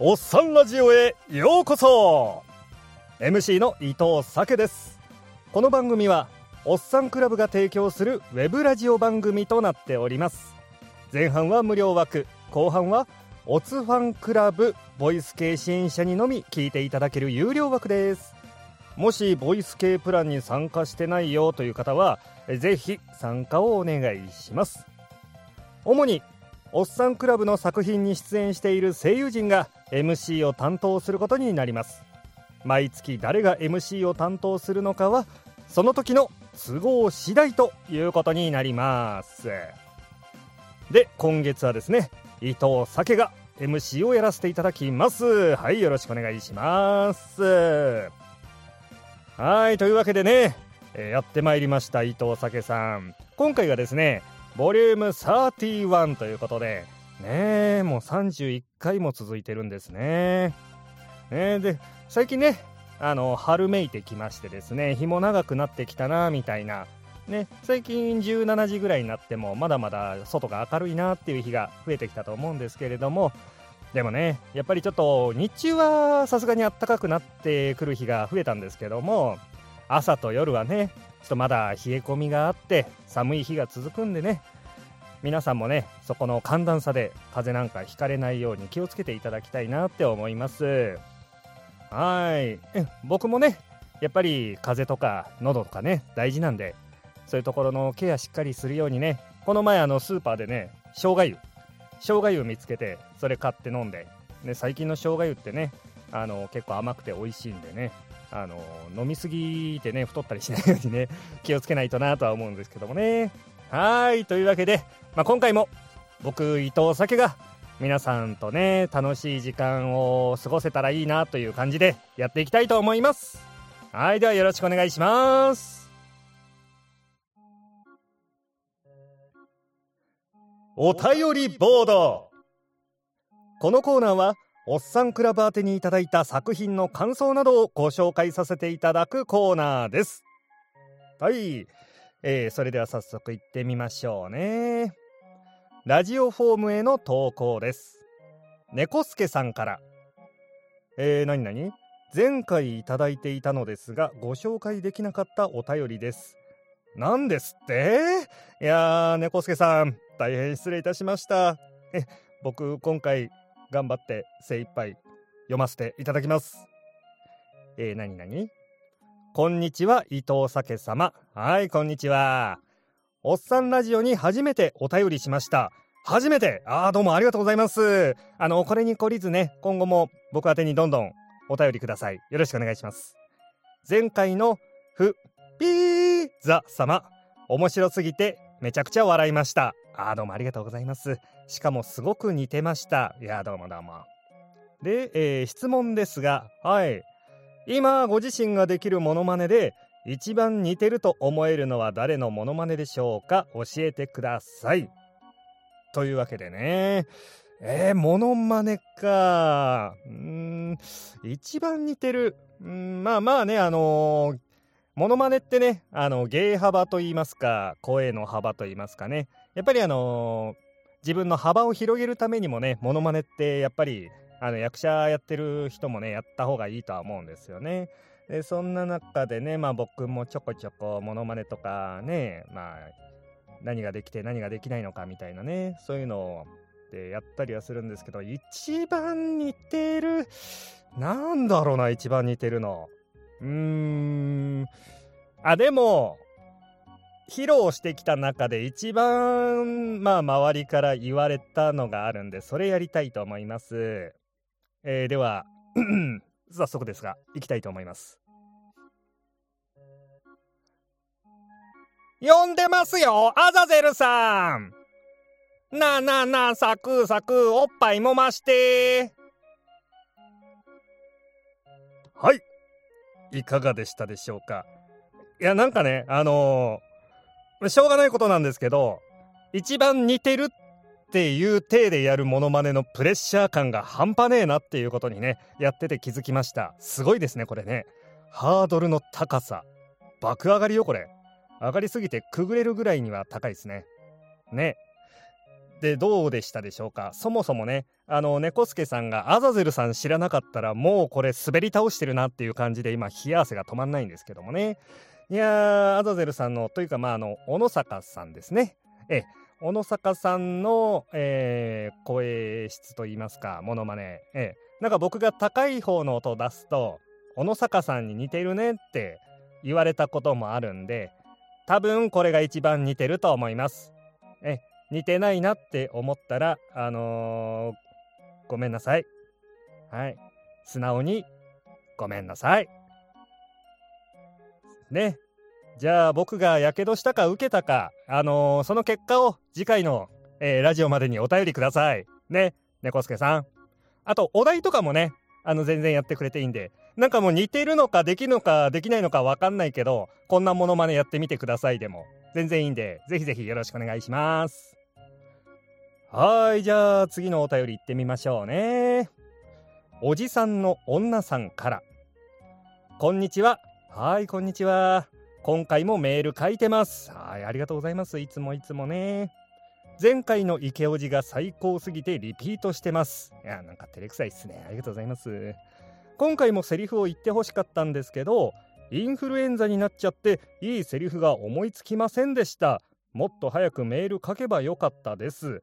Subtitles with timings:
[0.00, 2.44] おっさんラジオへようこそ。
[3.18, 5.00] MC の伊藤酒です。
[5.50, 6.28] この番組は
[6.64, 10.54] おっさんクラブが提供するウェブラジオ番組となっております。
[11.12, 13.08] 前半は無料枠後半は
[13.44, 18.36] オツファンクラブボイス系支援者にのみ聞いていただける有料枠です。
[18.94, 22.20] もしボイス系プランに参加してないよという方は
[22.60, 24.86] ぜひ参加をお願いします。
[25.84, 26.22] 主に
[26.70, 32.02] おっさんクラブの作品に出演している声優陣が MC を担当することになります。
[32.64, 35.26] 毎月誰が MC を担当するのかは
[35.66, 36.30] その時の
[36.66, 39.48] 都合次第ということになります。
[40.90, 42.10] で今月はですね
[42.42, 45.56] 伊藤酒が MC をやらせていただきます。
[45.56, 48.10] はいよろしくお願いします。
[49.38, 50.54] はいというわけでね、
[50.94, 53.14] え、やってまいりました伊藤酒さん。
[53.36, 54.22] 今回がですね
[54.58, 56.84] ボリューム31ということで
[57.20, 57.26] ね
[57.78, 60.52] えもう31回も続いてるんですね。
[61.30, 62.58] ねで最近ね
[62.98, 66.86] あの春めいてきましてですね日も長くなってきたなみたいな。
[67.28, 73.30] ね最近17時ぐらいになってもまだまだ外が明るいなっていう日が増えてきたと思うんですけれども。
[73.94, 79.38] でもねやっぱりちょっと日中はさすがに暖かくなってくる日が増えたんですけども
[79.88, 80.90] 朝と夜はね
[81.22, 84.42] ちょっとまだ冷え込みがあって寒い日が続くんでね。
[85.22, 90.96] 皆さんもねそこの寒暖差で風邪なんかひかれないように気をつけていただきたいなって思います。
[91.90, 92.58] はい。
[93.04, 93.58] 僕もね
[94.00, 96.74] やっぱり風邪とか喉とかね大事なんで
[97.26, 101.36] そういうところのケアしっかりするようにねこの前あのスーパーでね生姜湯
[102.00, 104.06] 生姜湯見つけてそれ買って飲んで
[104.44, 105.72] で最近の生姜湯ってね
[106.12, 107.90] あの結構甘くて美味しいんでね
[108.30, 108.62] あの
[108.96, 111.08] 飲みすぎてね太ったりしないようにね
[111.42, 113.30] 気をつけないとなとは思うんですけどもね。
[113.70, 114.82] はいというわけで、
[115.14, 115.68] まあ、今回も
[116.22, 117.36] 僕伊藤酒が
[117.80, 123.38] 皆さんとね楽しい時間を過ごせたらいいなという感じでやっていきたいと思います。
[123.92, 125.88] はいではよろしくお願いします。
[130.76, 132.30] お便りボード。
[133.60, 134.34] このコーナーは
[134.70, 140.22] おっさんクラブ宛てにいただいた作品の感想などをご紹介させていただくコーナーです。
[141.18, 141.66] はい、
[142.22, 144.92] えー、それでは早速行ってみましょうね。
[145.86, 147.98] ラジオフォームへの投稿です。
[148.74, 149.80] 猫助さんから。
[150.98, 151.72] えー、なになに
[152.14, 156.36] 前回いただいていたのですがご紹介できなかったお便りです。
[156.94, 158.00] 何ですって？
[158.60, 161.56] いやー猫助さん大変失礼いたしました。
[161.94, 162.02] え
[162.42, 163.30] 僕今回
[163.70, 164.96] 頑張って精一杯
[165.44, 166.56] 読ませていただきます。
[167.76, 168.48] えー、なになに
[169.34, 171.12] こんにちは伊藤酒様。
[171.34, 172.58] はいこんにちは。
[173.22, 175.70] おっさんラジオに初めてお便りしました。
[176.04, 176.62] 初めて。
[176.66, 178.16] ああどうもありがとうございます。
[178.38, 181.12] あのこれに懲りずね今後も僕宛てにどんどん
[181.48, 182.18] お便りください。
[182.30, 183.14] よろしくお願いします。
[183.88, 184.58] 前回の
[184.94, 185.14] ふ
[185.58, 187.04] ピーザ様。
[187.48, 189.74] 面白すぎてめちゃくちゃ笑いました。
[190.00, 191.18] あどうもありがとうございます。
[191.48, 193.16] しかもすごく似てました。
[193.20, 194.04] いやどうもどうも。
[194.80, 197.02] で、えー、質問ですがはい。
[197.66, 199.74] 今ご自身ができるモノマネで
[200.06, 203.48] 一番似てると思えるのは誰のモノマネでしょうか？
[203.52, 204.88] 教えてください。
[205.92, 207.06] というわけでね。
[207.60, 209.94] えー、モノマネか。
[210.06, 210.78] うん。
[211.24, 212.36] 一番似てる。
[212.60, 214.38] うんまあまあねあのー、
[214.94, 219.26] モノマネってねあの芸幅と言いますか声の幅と言いますかね。
[219.58, 220.54] やっぱりあの、
[221.02, 224.08] 自分の幅を広げるためにもねモノマネってやっぱり
[224.40, 227.88] あの役者やってる人もねやった方がいいとは思うんですよね。
[228.28, 232.76] でそんな中でね、まあ、僕もちょこちょこモノマネとかね、まあ、
[233.60, 236.44] 何ができて何ができないのかみたいなねそういうのを
[236.92, 240.28] でやったりはするんですけど一番似てる
[240.96, 242.86] なんだろうな一番似てるの
[243.40, 244.66] うーん
[245.42, 246.16] あでも
[247.30, 254.14] 披露してきた中で一番まあ周りから言われたのがあるんでそれやりたいと思います、
[254.82, 255.44] えー、では
[256.50, 258.18] 早速ですが行きたいと思います。
[262.20, 264.72] 呼んでますよアザゼルさん。
[265.70, 269.12] なあなあなあサクサクおっぱいもまして。
[272.14, 272.40] はい。
[273.30, 274.64] いかがでしたでしょうか？
[275.40, 276.87] いやなんかねあのー、
[277.66, 279.00] しょうがないことなんですけど
[279.52, 280.48] 一番似てるっ
[281.10, 286.74] ていう体でやるモノマネのプレッシャー感が半端ねえなっていうことにねやってて気づきました。
[286.78, 287.86] すごいですねこれね。
[288.30, 289.64] ハードルの高さ。
[290.20, 291.08] 爆上がりよこれ。
[291.60, 293.86] 上がりすぎてくぐれるぐらいには高いですね。
[294.52, 294.76] ね。
[295.78, 297.12] ってどうでしたでしょうか？
[297.14, 304.76] そもそもねあの猫助さんがアザゼルさん知らなかったらもうこれ滑り倒してるなっていう感じで今冷や汗が止まんないんですけどもね。
[305.30, 308.76] いやーアザゼルさんのというかまああの小野坂さんですね。
[309.10, 309.24] え
[309.60, 314.22] 小野坂さんの、えー、声質といいますかモノマネ。
[314.34, 316.98] えなんか僕が高い方の音を出すと
[317.36, 319.18] 小野坂さんに似てるねって
[319.62, 321.10] 言われたこともあるんで
[321.66, 323.92] 多分これが一番似てると思います。
[324.42, 324.60] え
[324.90, 329.04] 似てないなって思ったらあのー、ごめんなさい。
[329.90, 330.16] はい。
[330.64, 331.26] 素直に
[331.98, 332.77] ごめんなさい。
[334.90, 335.16] ね。
[335.78, 340.08] じゃあ僕がやけどしたか受けたかあのー、その結果を次回の、
[340.40, 342.06] えー、ラジオまでにお便りください。
[342.30, 342.54] ね。
[342.82, 343.46] 猫助さん。
[344.08, 345.12] あとお題とかもね
[345.44, 354.76] あの全然やってくれていいんでなんかもう似てるのかできるのかできないのか分かんないけどこんなものまねやってみてくださいでも全然いいんでぜひぜひよろしくお願いします。
[356.10, 359.10] はいじゃあ次のお便り行ってみましょうね。
[360.00, 361.82] おじさんの女さんから。
[362.98, 363.60] こんにちは。
[363.90, 365.08] はいこんにちは。
[365.42, 367.10] 今回もメール書いてます。
[367.10, 368.18] はいありがとうございます。
[368.20, 369.32] いつもいつもね。
[370.00, 373.32] 前回の池おじが最高すぎてリピートしてます。
[373.44, 374.64] いやなんか照れくさいっすね。
[374.68, 375.54] ありがとうございます。
[376.16, 378.52] 今回もセリフを言ってほしかったんですけど
[378.90, 382.82] インフルエンザになっちゃっていいセリフが思いつきませんでした。
[383.12, 385.62] もっと早くメール書けばよかったです。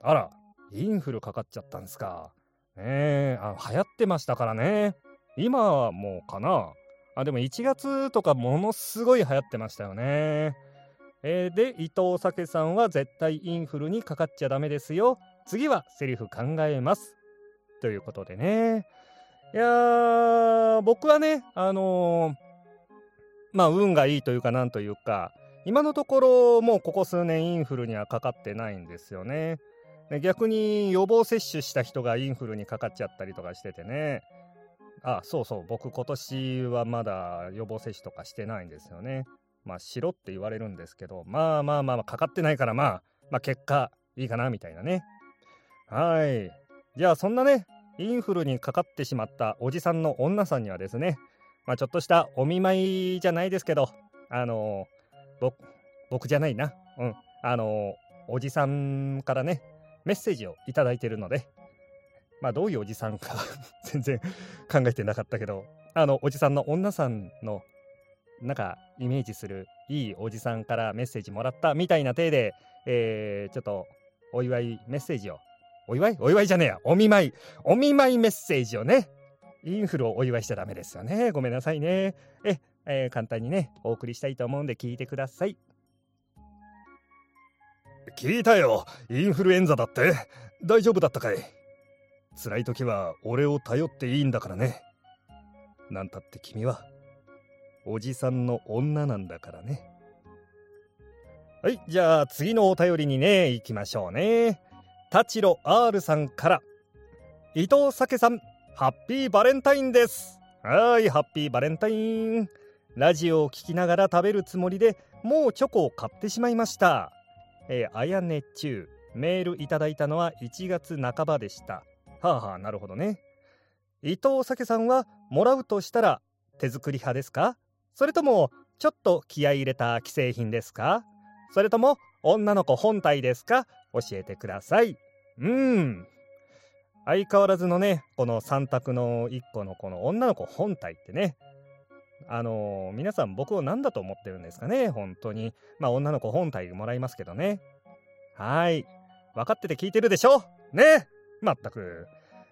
[0.00, 0.30] あら
[0.72, 2.32] インフルかかっちゃったんですか。
[2.76, 4.96] ねえあ流行ってましたからね。
[5.36, 6.72] 今はもうかな。
[7.16, 10.54] あでも1月とかものすごい流行ってましたよね。
[11.22, 15.18] えー、で伊藤酒さんは絶対インフルにかかっちゃダメですよ。
[15.46, 17.16] 次はセリフ考えます。
[17.80, 18.86] ということでね。
[19.54, 22.34] いや僕はねあのー、
[23.54, 25.32] まあ運がいいというかなんというか
[25.64, 29.56] 今のところもうここ数年インフルにはかかってないんですよね。
[30.20, 34.20] 逆に予防接種した人がインフルにかかっちゃったりとかしててね。
[35.08, 35.66] あそうそう。
[35.68, 39.24] 僕今年はまだ予防接種とかしてないんですよね。
[39.64, 45.04] まあしろって言われるんですけどまあまあまあ、かかってないからまあまあ結果いいかなみたいなね。
[45.88, 46.50] はい。
[46.96, 47.66] じゃあそんなね
[47.98, 51.16] インフルにかかってしまったおじさんの女さんにはですね
[51.66, 53.88] まあちょっとしたお見舞いじゃないですけど
[54.28, 55.50] あのー、
[56.10, 56.72] 僕じゃないな。
[56.98, 57.14] うん。
[57.44, 59.62] あのー、おじさんからね
[60.04, 61.46] メッセージを頂いてるので、
[62.40, 63.34] まあどういうおじさんか
[63.84, 64.20] 全然
[64.70, 67.62] 考えてなかったけど、あの、おじさんの女さんの、
[68.42, 72.52] なんかイメージするいいおじさんからメッセージもらったみたいな体で、
[72.86, 73.86] えー、ちょっと
[74.32, 75.38] お祝いメッセージを、
[75.88, 76.16] お祝い？
[76.20, 77.32] お祝いじゃねえや、お見舞い、
[77.64, 79.08] お見舞いメッセージをね、
[79.64, 81.30] インフルをお祝いしちゃダメですよね。
[81.30, 82.14] ごめんなさいね。
[82.44, 85.56] え、えー、簡単にね、お送りしたいと思うんで聞いてください。
[88.16, 88.84] 聞いたよ。
[89.10, 90.12] インフルエンザだって。
[90.62, 91.55] 大丈夫だったかい？
[92.36, 94.82] 辛い時は俺を頼っていいんだからね。
[95.90, 96.82] なんたって君は
[97.86, 99.80] おじさんの女なんだからね。
[101.62, 104.60] はいじゃあ次のお便りにね行きましょうね。
[105.10, 106.60] タロ R さんから。
[107.54, 108.38] 伊藤酒さん
[108.74, 110.38] ハッピーバレンタインです。
[110.62, 112.48] はいハッピーバレンタイン。
[112.96, 117.12] ラジオを聴きながら食べるつもりでもうチョコを買ってしまいました。
[117.68, 119.18] えー、あやねちゅう。
[119.18, 121.82] メールいただいたのは1月半ばでした。
[122.20, 123.20] はあはあなるほどね。
[124.02, 126.20] 伊藤酒さんはもらうとしたら
[126.58, 127.56] 手作り派ですか？
[127.94, 131.04] それともちょっと気合い入れた既製品ですか？
[131.52, 133.66] それとも女の子本体ですか？
[133.92, 134.96] 教えてください。
[135.38, 136.06] うん。
[137.04, 141.36] 相変わらずのねこの3択の1個のこの女の子本体ってね。
[142.28, 144.88] あのー、皆さん僕を何だと思ってるんですかね？
[144.88, 145.54] 本当に。
[145.78, 147.60] まあ女の子本体もらいますけどね。
[148.36, 148.84] はい。
[149.34, 150.42] 分かってて聞いてるでしょ？
[150.72, 151.08] ね。
[151.46, 152.06] まったく。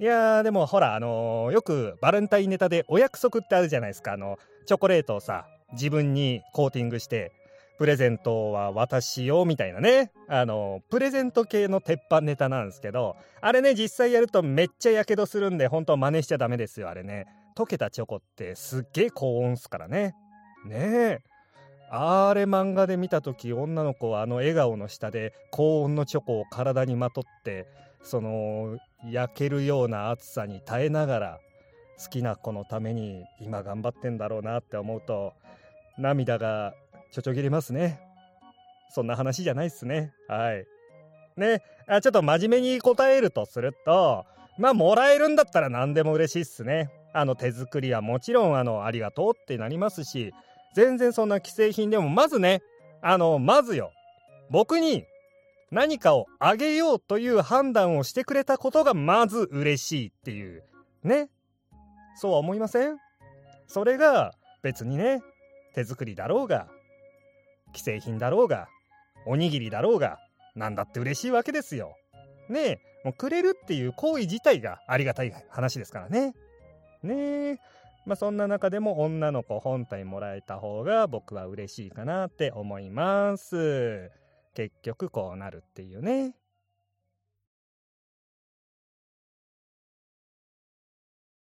[0.00, 4.12] いやーでもほらあのー、よくバレンタインネタでお約束ってあるじゃないですか。
[4.12, 7.32] あの、チョコレートをさ、自分にコーティングして、
[7.78, 10.10] プレゼントは私よみたいなね。
[10.28, 17.26] あの、プレゼント系の鉄板ネタなんですけど、あれね、実際やるとめっちゃやけどするんで、本当真似しちゃダメですよ、あれね。
[17.56, 20.14] 溶けたチョコってすっげえ高温っすからね。
[20.64, 21.20] ねえ。
[21.90, 27.66] あれ漫画で見た時女の子はあの笑顔の下で高温のチョコを体にまとって
[28.02, 28.78] その
[29.10, 31.40] 焼けるような暑さに耐えながら
[32.02, 35.34] 好きな子のために今頑張ってんだろうなって思うと
[35.98, 36.74] 涙が
[37.10, 38.00] ちょちょぎれますね。
[38.90, 40.12] そんな話じゃないっすね。
[40.28, 40.64] はい。
[41.36, 41.62] ね。
[41.86, 44.24] あちょっと真面目に答えるとすると
[44.58, 46.90] まあもらえるんだったら何でも嬉しいっすね。
[47.12, 50.32] あの手作りはもちろんあのありがとうってなりますし
[50.74, 52.62] 全然そんな既製品でもまずね
[53.02, 53.92] あのまずよ。
[54.50, 55.04] 僕に
[55.70, 60.62] 何かをあげようという判断をしてくれたことがまず嬉しいっていう
[61.04, 61.28] ね
[62.16, 62.96] そうは思いません？
[63.66, 64.32] それが
[64.62, 65.20] 別にね
[65.74, 66.68] 手作りだろうが
[67.76, 68.68] 既製品だろうが
[69.26, 70.18] おにぎりだろうが
[70.54, 71.94] 何だって嬉しいわけですよ。
[72.48, 76.34] ねえもうくれるっていう行為自体がありがたい話ですからね。
[77.02, 77.58] ねえ
[78.06, 84.10] まあそんな中でも女の子本体もらえた方が僕は嬉しいかなって思います。
[84.54, 86.34] 結局こうなるっていうね。